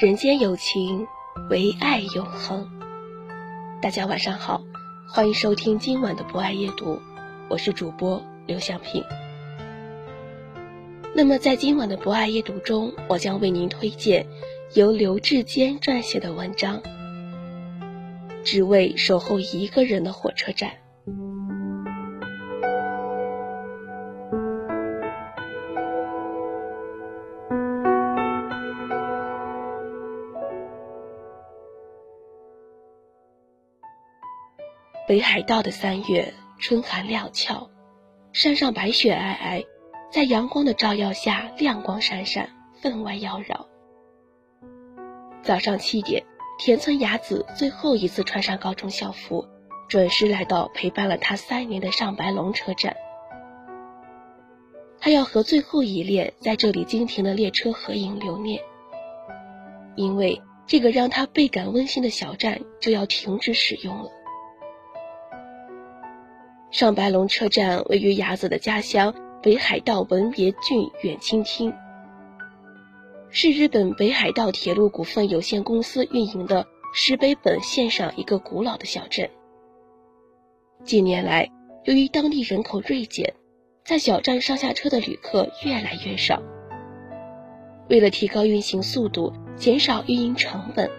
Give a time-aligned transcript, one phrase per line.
[0.00, 1.08] 人间有情，
[1.50, 2.70] 唯爱永恒。
[3.82, 4.62] 大家晚上好，
[5.08, 7.00] 欢迎收听今晚的博爱夜读，
[7.48, 9.02] 我是主播刘向平。
[11.16, 14.24] 那么在今晚的博爱夜读中，我将为您推荐
[14.74, 16.80] 由刘志坚撰写的文章
[18.44, 20.70] 《只为守候一个人的火车站》。
[35.08, 37.70] 北海道的三月，春寒料峭，
[38.34, 39.66] 山上白雪皑皑，
[40.12, 42.50] 在阳光的照耀下，亮光闪闪，
[42.82, 43.64] 分外妖娆。
[45.42, 46.22] 早上七点，
[46.58, 49.46] 田村雅子最后一次穿上高中校服，
[49.88, 52.94] 准时来到陪伴了她三年的上白龙车站。
[55.00, 58.60] 她要和最后一列在这里经停的列车合影留念，
[59.96, 64.10] 因为这个让她倍感温馨的小站就要停止使用了。
[66.70, 71.72] 上白龙车站位于雅子的家乡北海道文别郡远清町，
[73.30, 79.30] 是日本北海道铁路股份有限公司运营的石北本线上一个古老的小镇。
[80.84, 81.50] 近年来，
[81.84, 83.32] 由于当地人口锐减，
[83.82, 86.42] 在小站上下车的旅客越来越少。
[87.88, 90.90] 为了提高运行速度，减少运营成本，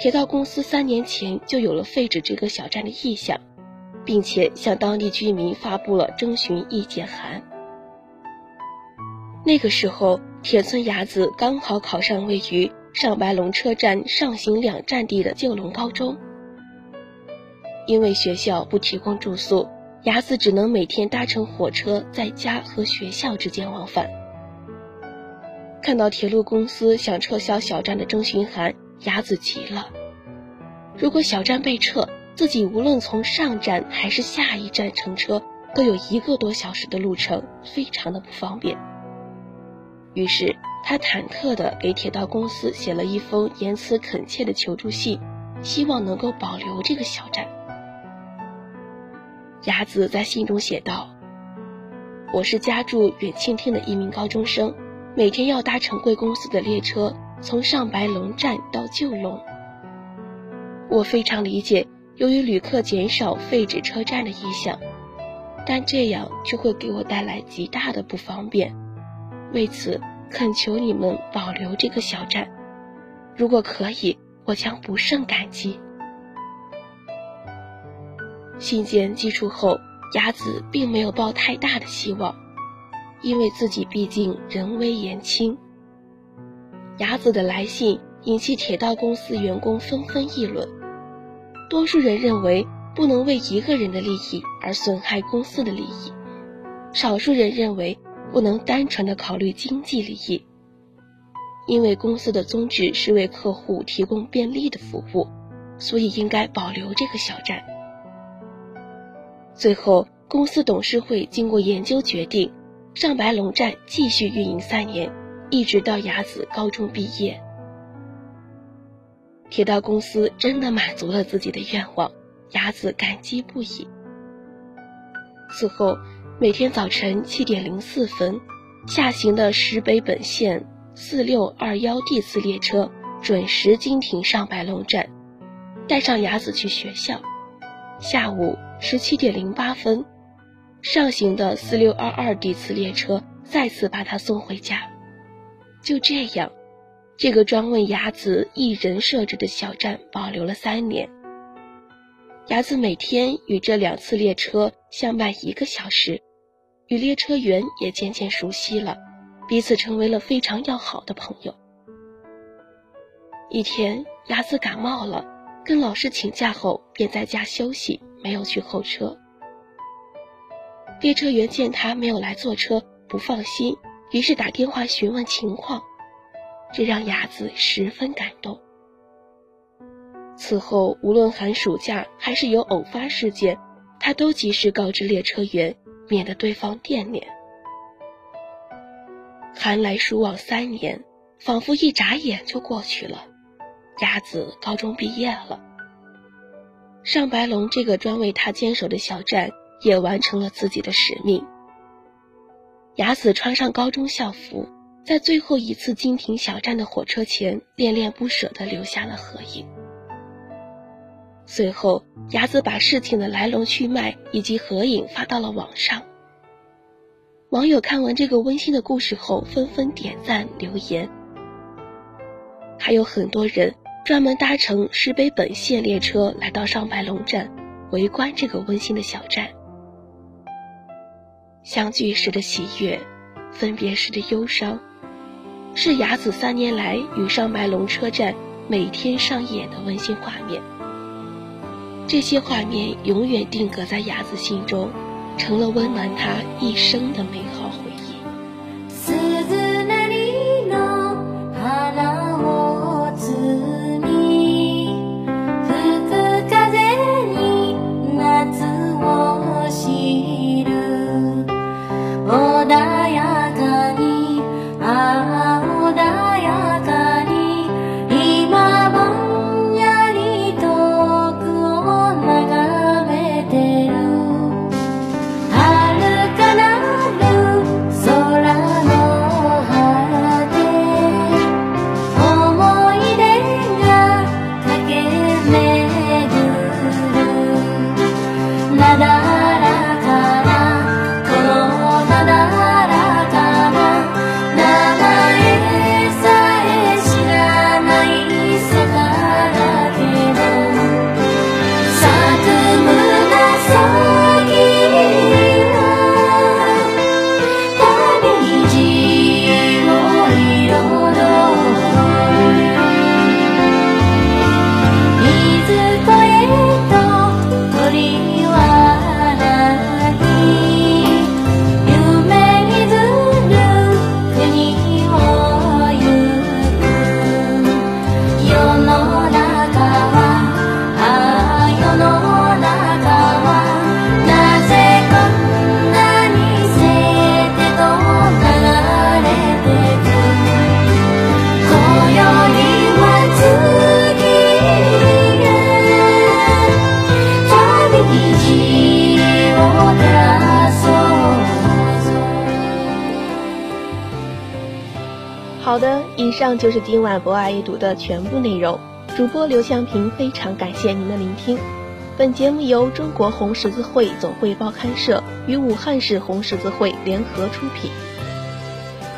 [0.00, 3.38] 铁道公司三年前就有了废止这个小站的意向。
[4.06, 7.42] 并且向当地居民发布了征询意见函。
[9.44, 16.16] 那个时候，铁村雅子刚好考上位于上白龙车站上行两站地的旧龙高中。
[17.86, 19.68] 因为学校不提供住宿，
[20.02, 24.08] 雅子只能每天搭乘火车在家和学校之间往返。
[25.82, 28.74] 看到铁路公司想撤销小站的征询函，
[29.04, 29.88] 雅子急了。
[30.98, 35.42] 如果小站被撤，自己无论从上站还是下一站乘车，
[35.74, 38.76] 都有一个多小时的路程，非常的不方便。
[40.12, 40.54] 于是
[40.84, 45.18] 他忐忑地给铁道公司写了一封言辞恳切的求助信，
[45.62, 47.46] 希望能够保留这个小站。
[49.64, 51.08] 雅子在信中写道
[52.34, 54.74] ：“我是家住远庆町的一名高中生，
[55.16, 59.40] 每天要搭乘贵公司的列车从上白龙站到旧龙。
[60.90, 64.78] 我非常理解。”由于旅客减少，废止车站的意向，
[65.66, 68.74] 但这样就会给我带来极大的不方便。
[69.52, 70.00] 为此，
[70.30, 72.50] 恳求你们保留这个小站。
[73.36, 75.78] 如果可以，我将不胜感激。
[78.58, 79.78] 信件寄出后，
[80.14, 82.34] 雅子并没有抱太大的希望，
[83.20, 85.58] 因为自己毕竟人微言轻。
[86.96, 90.66] 雅子的来信引起铁道公司员工纷纷议论。
[91.68, 96.12] 多数人认为不能为一个人的利益而损害公司的利益，
[96.92, 97.98] 少数人认为
[98.32, 100.44] 不能单纯的考虑经济利益。
[101.66, 105.26] 因为公司的宗旨是为客户提供便利的服务，
[105.78, 107.60] 所以应该保留这个小站。
[109.52, 112.52] 最后，公司董事会经过研究决定，
[112.94, 115.12] 上白龙站继续运营三年，
[115.50, 117.42] 一直到雅子高中毕业。
[119.48, 122.10] 铁道公司真的满足了自己的愿望，
[122.50, 123.88] 雅子感激不已。
[125.50, 125.96] 此后，
[126.40, 128.40] 每天早晨七点零四分，
[128.86, 132.90] 下行的石北本线四六二幺 D 次列车
[133.22, 135.08] 准时经停上白龙站，
[135.88, 137.20] 带上雅子去学校。
[137.98, 140.04] 下午十七点零八分，
[140.82, 144.82] 上行的四六二二 D 次列车再次把他送回家。
[145.82, 146.50] 就这样。
[147.18, 151.08] 这个专为雅子一人设置的小站保留了三年。
[152.48, 156.20] 雅子每天与这两次列车相伴一个小时，
[156.88, 158.98] 与列车员也渐渐熟悉了，
[159.48, 161.54] 彼此成为了非常要好的朋友。
[163.48, 165.24] 一天，雅子感冒了，
[165.64, 169.16] 跟老师请假后便在家休息，没有去候车。
[171.00, 173.74] 列车员见他没有来坐车，不放心，
[174.12, 175.82] 于是打电话询问情况，
[176.76, 178.60] 这让雅子十分感动。
[180.36, 183.58] 此后，无论寒暑假还是有偶发事件，
[183.98, 185.74] 他都及时告知列车员，
[186.06, 187.26] 免得对方惦念。
[189.54, 191.02] 寒来暑往三年，
[191.38, 193.24] 仿佛一眨眼就过去了。
[194.02, 195.58] 雅子高中毕业了，
[197.04, 199.50] 上白龙这个专为他坚守的小站
[199.80, 201.42] 也完成了自己的使命。
[202.96, 204.68] 雅子穿上高中校服，
[205.06, 209.64] 在最后一次经停小站的火车前，恋恋不舍地留下了合影。
[211.46, 216.02] 随后，雅子把事情的来龙去脉以及合影发到了网上。
[217.50, 221.08] 网友看完这个温馨的故事后，纷纷点赞留言，
[222.76, 223.76] 还有很多人。
[224.04, 227.52] 专门搭乘石北本线列车来到上白龙站，
[227.90, 229.50] 围观这个温馨的小站。
[231.64, 233.00] 相聚时的喜悦，
[233.50, 234.80] 分别时的忧伤，
[235.78, 238.34] 是雅子三年来与上白龙车站
[238.66, 240.62] 每天上演的温馨画面。
[242.08, 244.88] 这些画面永远定格在雅子心中，
[245.36, 248.16] 成了温暖她一生的美好回忆。
[356.26, 358.80] 以上就是今晚博爱一读的全部内容。
[359.16, 361.56] 主播刘向平非常感谢您的聆听。
[362.18, 367.92] 本节目由中国红十字会总会报刊社与武汉市红十字会联合出品，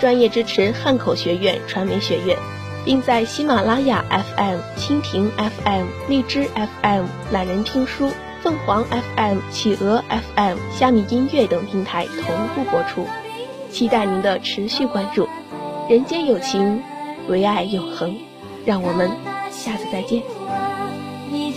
[0.00, 2.36] 专业支持汉口学院传媒学院，
[2.84, 6.48] 并在喜马拉雅 FM、蜻蜓 FM、荔枝
[6.82, 8.10] FM、懒人听书、
[8.42, 10.02] 凤凰 FM、企鹅
[10.34, 13.06] FM、虾米音乐等平台同步播出。
[13.70, 15.28] 期待您的持续关注。
[15.88, 16.82] 人间有情，
[17.28, 18.16] 唯爱永恒。
[18.66, 19.08] 让我们
[19.52, 20.20] 下次再见。
[21.30, 21.52] 你